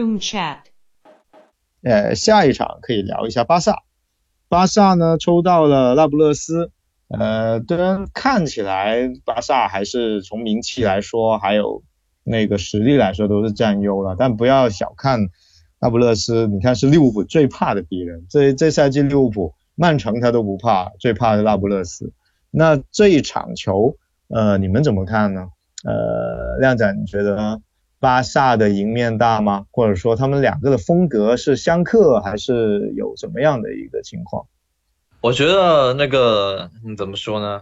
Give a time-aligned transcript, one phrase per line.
[0.00, 0.60] Room Chat。
[1.82, 3.82] 呃，下一场可以聊一下巴萨。
[4.48, 6.72] 巴萨呢抽到了那不勒斯，
[7.08, 11.82] 呃，虽然看起来巴萨还是从名气来说，还有
[12.24, 15.20] 那个实力来说都是占优了，但不要小看
[15.78, 16.46] 那不勒斯。
[16.46, 22.12] 你看是利物浦最怕的敌人，这这赛季利物浦、曼城他都不怕，最怕的那不勒斯。
[22.50, 23.96] 那这一场球，
[24.28, 25.48] 呃，你们怎么看呢？
[25.84, 27.58] 呃，亮仔，你觉得呢
[28.00, 29.66] 巴萨的赢面大吗？
[29.70, 34.46] 或者说他们两个的风格是相克，还是有什么样的一个情况？
[35.20, 37.60] 我觉得那个你怎么说呢？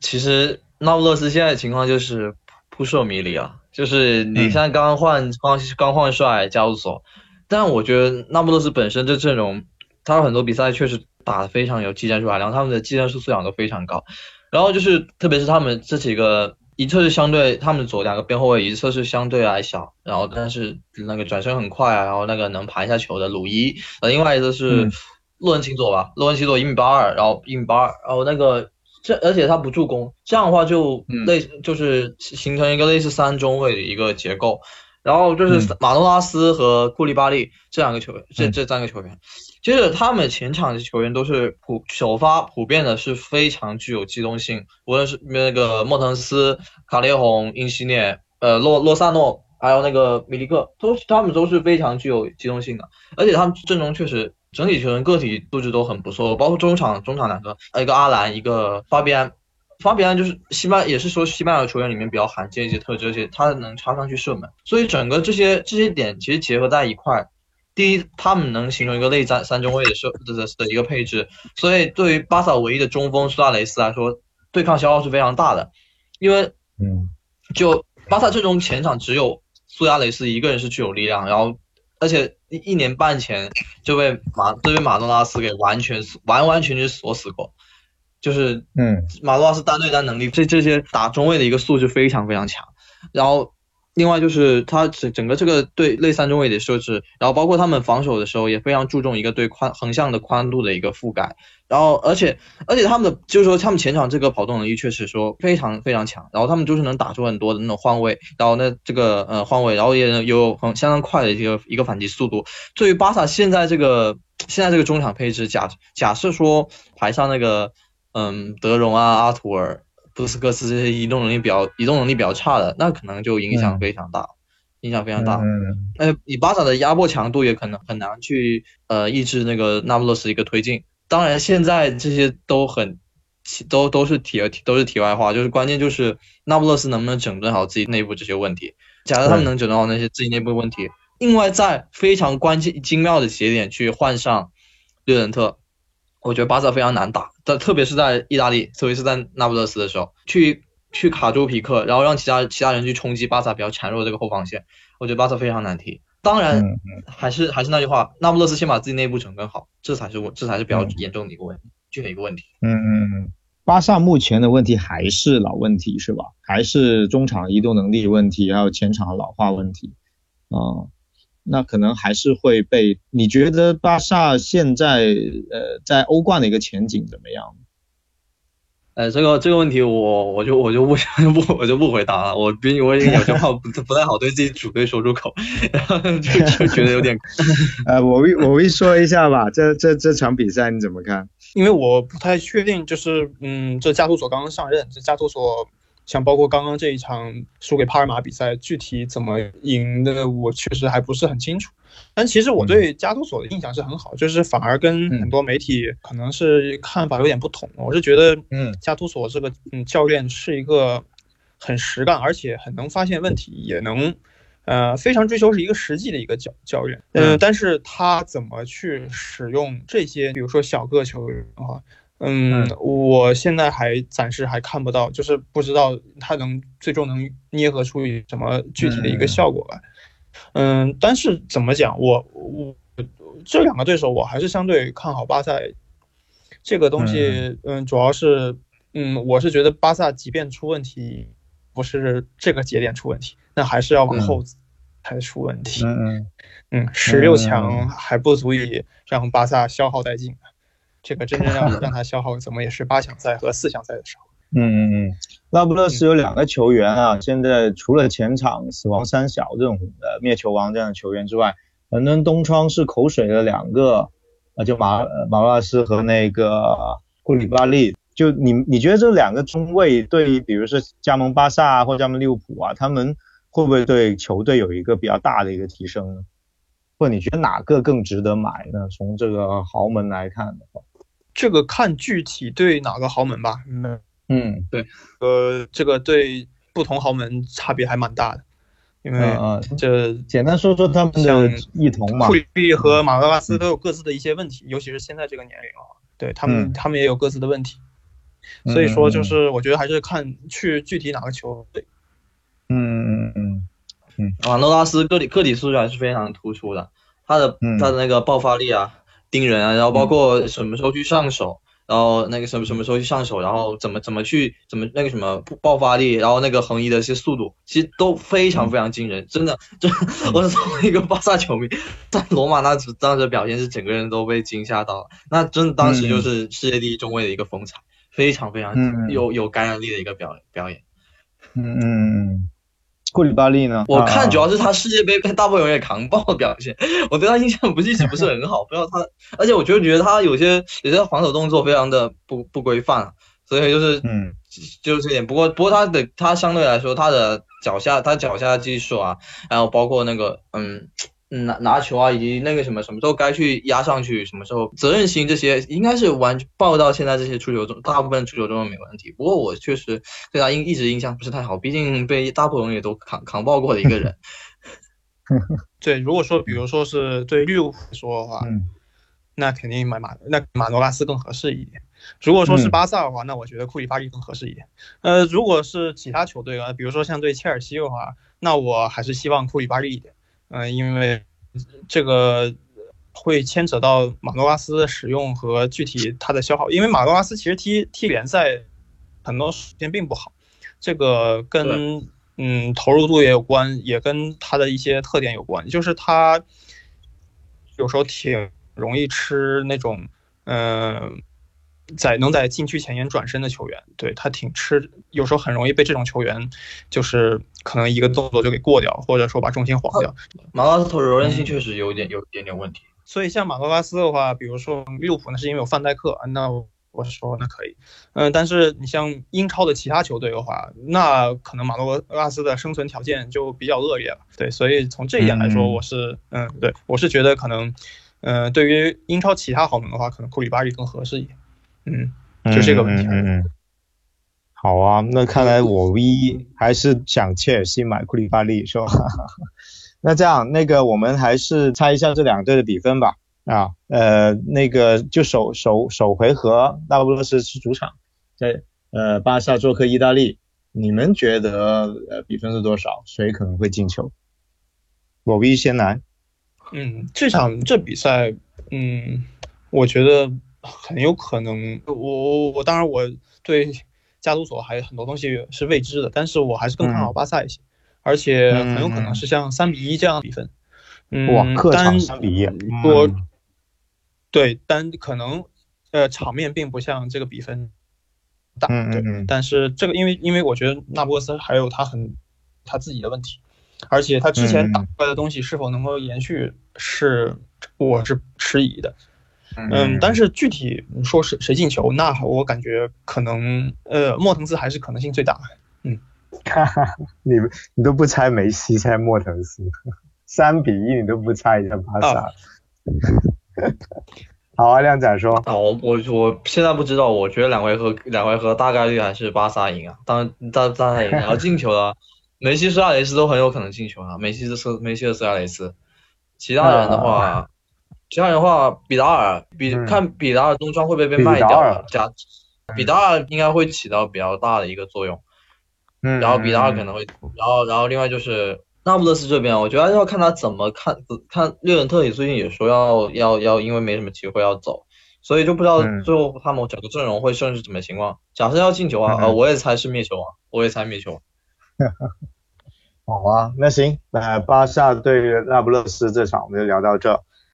[0.00, 2.34] 其实那不勒斯现在的情况就是
[2.68, 7.02] 扑朔迷离啊，就是你现在刚换刚刚换帅加入索，
[7.48, 9.64] 但我觉得那不勒斯本身这阵容，
[10.04, 14.04] 他有很多比赛确实打得非常有技战术含量，他们的技战术素养都非常高。
[14.50, 16.58] 然后就是特别是他们这几个。
[16.80, 24.90] 一侧是相对他们左两个边后卫，一侧是相对矮小，然后但是那个转身很快啊，然后那个能盘一下球的鲁伊，呃，另外一个是
[25.36, 28.70] 洛文奇佐吧，洛文奇佐一米八二，然后一米八二，然后那个
[29.02, 34.60] 这而且他不助攻，这样的话就类就是形成一个类似三中卫的一个结构，
[35.02, 39.18] 然后就是马诺拉斯和库利巴利这两个球员，这这三个球员。
[39.62, 52.88] 接着，他们前场的球员都是普首发，普遍的是非常具有机动性，无论是那个莫腾斯、卡列洪、英西涅、呃洛洛萨诺，还有那个米利克，都他们都是非常具有机动性的。
[53.16, 59.30] 而且他们阵容确实整体球员个体素质都很不错，包括中场，中场两个，一个阿兰，一个法比安，
[59.80, 67.26] 法比安就是西班也是说西班牙球员里面比较罕见一些特质，而且他能插上去射门，所以整个这些这些点其实结合在一块。
[67.80, 74.20] 第一，他们能形成一个内战三中卫的设的的一个配置，所以对于巴萨唯一的中锋苏亚雷斯来说，
[74.52, 75.70] 对抗消耗是非常大的。
[76.18, 77.08] 因为，嗯，
[77.54, 81.58] 就巴萨最终前场只有苏亚雷斯一个人是具有力量，然后
[81.98, 83.50] 而且一一年半前
[83.82, 87.54] 就被马就被马诺拉斯给完全完完全全锁死过，
[88.20, 92.62] 就是嗯，马诺拉斯单对单能力这这些打中卫的一个素质非常非常强，
[93.12, 93.54] 然后。
[93.94, 101.34] 另外就是他整整个这个对内三中卫的设置，然后包括他们防守的时候也非常注重一个对宽横向的宽度的一个覆盖，
[101.66, 112.44] 然后而且而且他们的就是说他们前场这个跑动能力确实说非常非常强，然后他们就是能打出很多的那种换位，然后那这个呃换位，然后也有很相当快的一个一个反击速度。
[112.76, 117.72] 对于巴萨现在这个现在这个中场配置，假假设说排上那个
[118.12, 119.82] 嗯德容啊阿图尔。
[120.14, 124.28] 布斯克斯这些移动能力比较移动能力比较差的，那可能就影响非常大，
[124.80, 125.36] 影响非常大。
[125.36, 130.84] 嗯，那以巴萨的压迫强度也可能很难去呃抑制那个那不勒斯一个推进。
[131.08, 132.98] 当然，现在这些都很
[133.68, 138.74] 都都是题都是题外话，就是关键就是那不勒斯能不能整顿好自己内部这些问题。
[139.04, 140.88] 假如他们能整顿好那些自己内部问题，
[141.18, 144.50] 另外在非常关键精妙的节点去换上
[145.04, 145.56] 略人特。
[146.22, 154.64] 我觉得巴萨非常难打，但特别是在意大利，特别是在那不勒斯的时候，去去卡住皮克，然后让其他其他人去冲击巴萨比较孱弱这个后防线，
[154.98, 156.02] 我觉得巴萨非常难踢。
[156.22, 156.62] 当然，
[157.06, 162.44] 还是还是那句话，那不勒斯先把自己内部整顿好，这才是我这才是比较严重的一个问题，具体一个问题。
[162.60, 163.32] 嗯嗯嗯，
[163.64, 166.26] 巴萨目前的问题还是老问题是吧？
[166.42, 169.94] 还是中场移动能力问题，还有前场老化问题
[170.50, 170.84] 啊。
[171.42, 175.06] 那可能还是会被你觉得巴萨现在
[175.50, 177.56] 呃在欧冠的一个前景怎么样？
[178.94, 182.36] 呃，这个这个问题我我就我就不不我就不回答了。
[182.36, 185.32] 我毕竟我有些话不不太好对自己主队说出口，
[185.72, 186.18] 然后就
[186.58, 187.16] 就觉得有点。
[187.86, 191.28] 呃，我我我说一下吧，这这这场比赛你怎么看？
[191.54, 195.68] 因为我不太确定，就是嗯，这加图索刚刚上任，这加图索。
[196.06, 201.72] 像包括刚刚这一场输给帕尔马比赛，具体怎么赢的，我确实还不是很清楚。
[202.14, 207.68] 但其实我对加图索的印象是很好，就是反而跟很多媒体可能是看法有点不同。
[207.76, 211.04] 我是觉得，嗯，加图索这个嗯教练是一个
[211.58, 214.14] 很实干，而且很能发现问题，也能
[214.64, 217.00] 呃非常追求是一个实际的一个教教练。
[217.12, 221.82] 嗯，但是他怎么去使用这些，比如说小个球员啊？
[222.20, 229.80] 嗯，我现在还暂时还看不到，就是不知道他能最终能捏合出什么具体的一个效果来。
[230.52, 232.76] 嗯，但是怎么讲，我我
[233.44, 235.58] 这两个对手我还是相对看好巴萨。
[236.62, 238.54] 这个东西，嗯，主要是，
[238.92, 241.26] 嗯，我是觉得巴萨即便出问题，
[241.72, 244.44] 不是这个节点出问题，那还是要往后
[245.02, 245.82] 才出问题。
[245.86, 246.26] 嗯
[246.70, 250.36] 嗯，十六强还不足以让巴萨消耗殆尽。
[251.02, 254.24] 这个真正让让他消耗，怎么也是八强赛和四强赛的时候。
[254.52, 255.12] 嗯嗯嗯，
[255.50, 261.54] 那不勒斯有两个球员啊，现在除了前场死亡三小这种呃灭球王这样的球员之外，
[261.88, 264.10] 伦敦东窗是口水的两个，
[264.56, 267.94] 啊，就马马拉斯和那个库里巴利。
[268.12, 273.16] 就你你觉得这两个中卫对，比如说加盟巴萨或者加盟利物浦啊，他们
[273.50, 276.22] 会不会对球队有一个比较大的一个提升呢？
[276.98, 278.88] 或者你觉得哪个更值得买呢？
[278.90, 280.82] 从这个豪门来看的话，
[281.40, 283.64] 这个看具体对哪个豪门吧。
[283.66, 283.98] 嗯
[284.28, 284.86] 嗯，对，
[285.20, 288.44] 呃，这个对不同豪门差别还蛮大的，
[289.00, 289.18] 因为
[289.78, 292.26] 这简单说说他们的异同嘛。
[292.26, 297.78] 库里和马格拉斯都有各自的一些问题，尤其是现在这个年龄啊，对他们他们也有各自的问题。
[298.66, 301.86] 所以说，就是我觉得还是看去具体哪个球队。
[302.68, 303.68] 嗯嗯嗯
[304.18, 304.34] 嗯。
[304.42, 306.90] 啊，诺拉斯个体个体素质还是非常突出的，
[307.26, 308.99] 他的他的那个爆发力啊，
[309.30, 319.88] 盯人啊，然后包括什么时候去上手，然后那个什么什么时候去上手，然后怎么怎么去怎么那个什么爆发力，然后那个横移的一些速度，其实都非常非常惊人，真的，就
[320.34, 321.68] 我作为一个巴萨球迷，
[322.10, 327.76] 在罗马那当时表现是整个人都被惊吓到了，那真的当时就是世界第一中卫的一个风采。
[328.12, 330.82] 非常非常有有感染力的一个表表演，
[331.54, 332.50] 嗯嗯嗯，
[333.12, 333.84] 库里巴利呢？
[333.88, 336.76] 我看主要是他世界杯被大部分人也扛爆的表现，
[337.10, 339.04] 我对他印象不一直不是很好，不知道他，
[339.38, 343.12] 而且我就觉得他有些有些防守动作非常的不不规范，
[343.46, 344.32] 所以就是嗯，
[344.82, 345.26] 就是这点。
[345.26, 349.16] 不过不过他的他相对来说他的脚下他脚下的技术啊，
[349.48, 350.88] 然后包括那个嗯。
[351.30, 359.12] 拿拿球啊，以及那个什么什么时候该去压上去，什么时候责任心这些，应该是完报到现在这些出球中，大部分出球中都没问题。
[359.12, 364.16] 不过我确实对他印一直印象不是太好，毕竟被大部分也都扛扛爆过的一个人。
[365.78, 368.44] 对，如果说比如说是对利物浦说的话，
[369.36, 371.80] 那肯定买马那马诺拉斯更合适一点。
[372.20, 374.66] 如果说是巴萨的话，那我觉得库里巴利更合适一点。
[375.02, 380.12] 呃，如果是其他球队啊，比如说像对切尔西的话，那我还是希望库里巴利一点。
[380.50, 381.22] 嗯，因为
[381.88, 382.54] 这个
[383.12, 388.62] 会牵扯到马诺拉斯的使用和具体它的消耗，因为马诺拉斯其实踢踢联赛
[389.22, 390.32] 很多时间并不好，
[390.78, 396.42] 这个跟嗯投入度也有关，也跟他的一些特点有关，就是他
[397.78, 400.08] 有时候挺容易吃那种
[400.44, 401.22] 嗯。
[401.96, 406.50] 在能在禁区前沿转身的球员，对他挺吃，有时候很容易被这种球员，
[406.90, 410.14] 就是可能一个动作就给过掉，或者说把重心晃掉。
[410.52, 412.82] 马拉斯投柔韧性确实有点有一点点问题。
[413.04, 416.48] 所以像马格拉斯的话，比如说利物浦，那是因为有范戴克，那
[416.92, 417.76] 我是说那可以。
[418.12, 424.18] 嗯，但是你像英超的其他球队的话，那可能马格拉斯的生存条件就比较恶劣了。
[424.36, 427.74] 对，所以从这一点来说，我是嗯，对我是觉得可能，
[428.20, 431.36] 嗯，对于英超其他豪门的话，可能库里巴利更合适一点。
[431.90, 433.06] 嗯，就这个问题。
[433.06, 433.44] 嗯嗯。
[434.52, 438.86] 好啊，那看来我唯一还是想切尔西买库里巴利是吧？
[440.02, 443.14] 那这样，那个我们还是猜一下这两队的比分吧。
[443.44, 447.92] 啊，呃，那个就首首首回合，那不勒斯是主场，
[448.36, 450.38] 在呃巴萨做客意大利，
[450.72, 453.02] 你们觉得呃比分是多少？
[453.06, 454.12] 谁可能会进球？
[455.24, 456.00] 我 V 先来。
[456.72, 458.34] 嗯，这场这比赛，
[458.70, 459.24] 嗯，
[459.70, 460.30] 我觉得。
[460.62, 463.02] 很有可能，我我我当然我
[463.42, 463.72] 对
[464.20, 467.60] 加图索还有很多东西是未知的，但是我还是更看好巴萨一些，
[468.02, 470.50] 而且很有可能是像三比一这样的比分。
[471.34, 472.46] 哇，客场三比一，
[472.84, 473.10] 我
[474.30, 475.44] 对，但可能
[475.90, 477.70] 呃场面并不像这个比分
[478.58, 482.14] 大，对，但是这个因为因为我觉得那不勒斯还有他很
[482.64, 483.40] 他自己的问题，
[483.88, 487.36] 而且他之前打出来的东西是否能够延续，是
[487.76, 488.94] 我是迟疑的。
[489.70, 495.38] 嗯，但是具体说谁谁进球，那我感觉可能呃莫腾斯还是可能性最大。
[495.82, 495.98] 嗯，
[496.44, 496.84] 哈哈，
[497.22, 497.34] 你
[497.74, 499.62] 你都不猜梅西猜莫腾斯，
[500.26, 502.32] 三比一你都不猜一下巴萨。
[504.56, 505.34] 好啊，亮仔说。
[505.46, 511.96] 哦，我我现在不知道，我觉得两回合两回合大概率还是巴萨赢啊，当大巴萨赢，然后进球了，
[512.38, 515.74] 梅西、苏亚雷斯都很有可能进球啊，梅西是梅西和苏亚雷斯，
[516.36, 517.48] 其他人的话。
[518.10, 521.84] 其他人的话，比达尔比看比达尔中窗会不会被卖掉？
[521.88, 522.12] 加
[522.76, 525.22] 比达尔应该会起到比较大的一个作用。
[526.02, 530.96] 嗯，然后比达尔可能会，然后然后另外就是那不勒斯这边，我觉得要看他怎么看。
[531.28, 534.86] 看略文特里最近也说要要要，因为没什么机会要走，
[535.20, 538.18] 所以就不知道最后他们整个阵容会剩是什么情况。
[538.34, 541.20] 假设要进球啊，呃，我也猜是灭球啊，我也猜灭球。
[543.06, 547.22] 好啊，那行，那巴萨对那不勒斯这场我们就聊到这。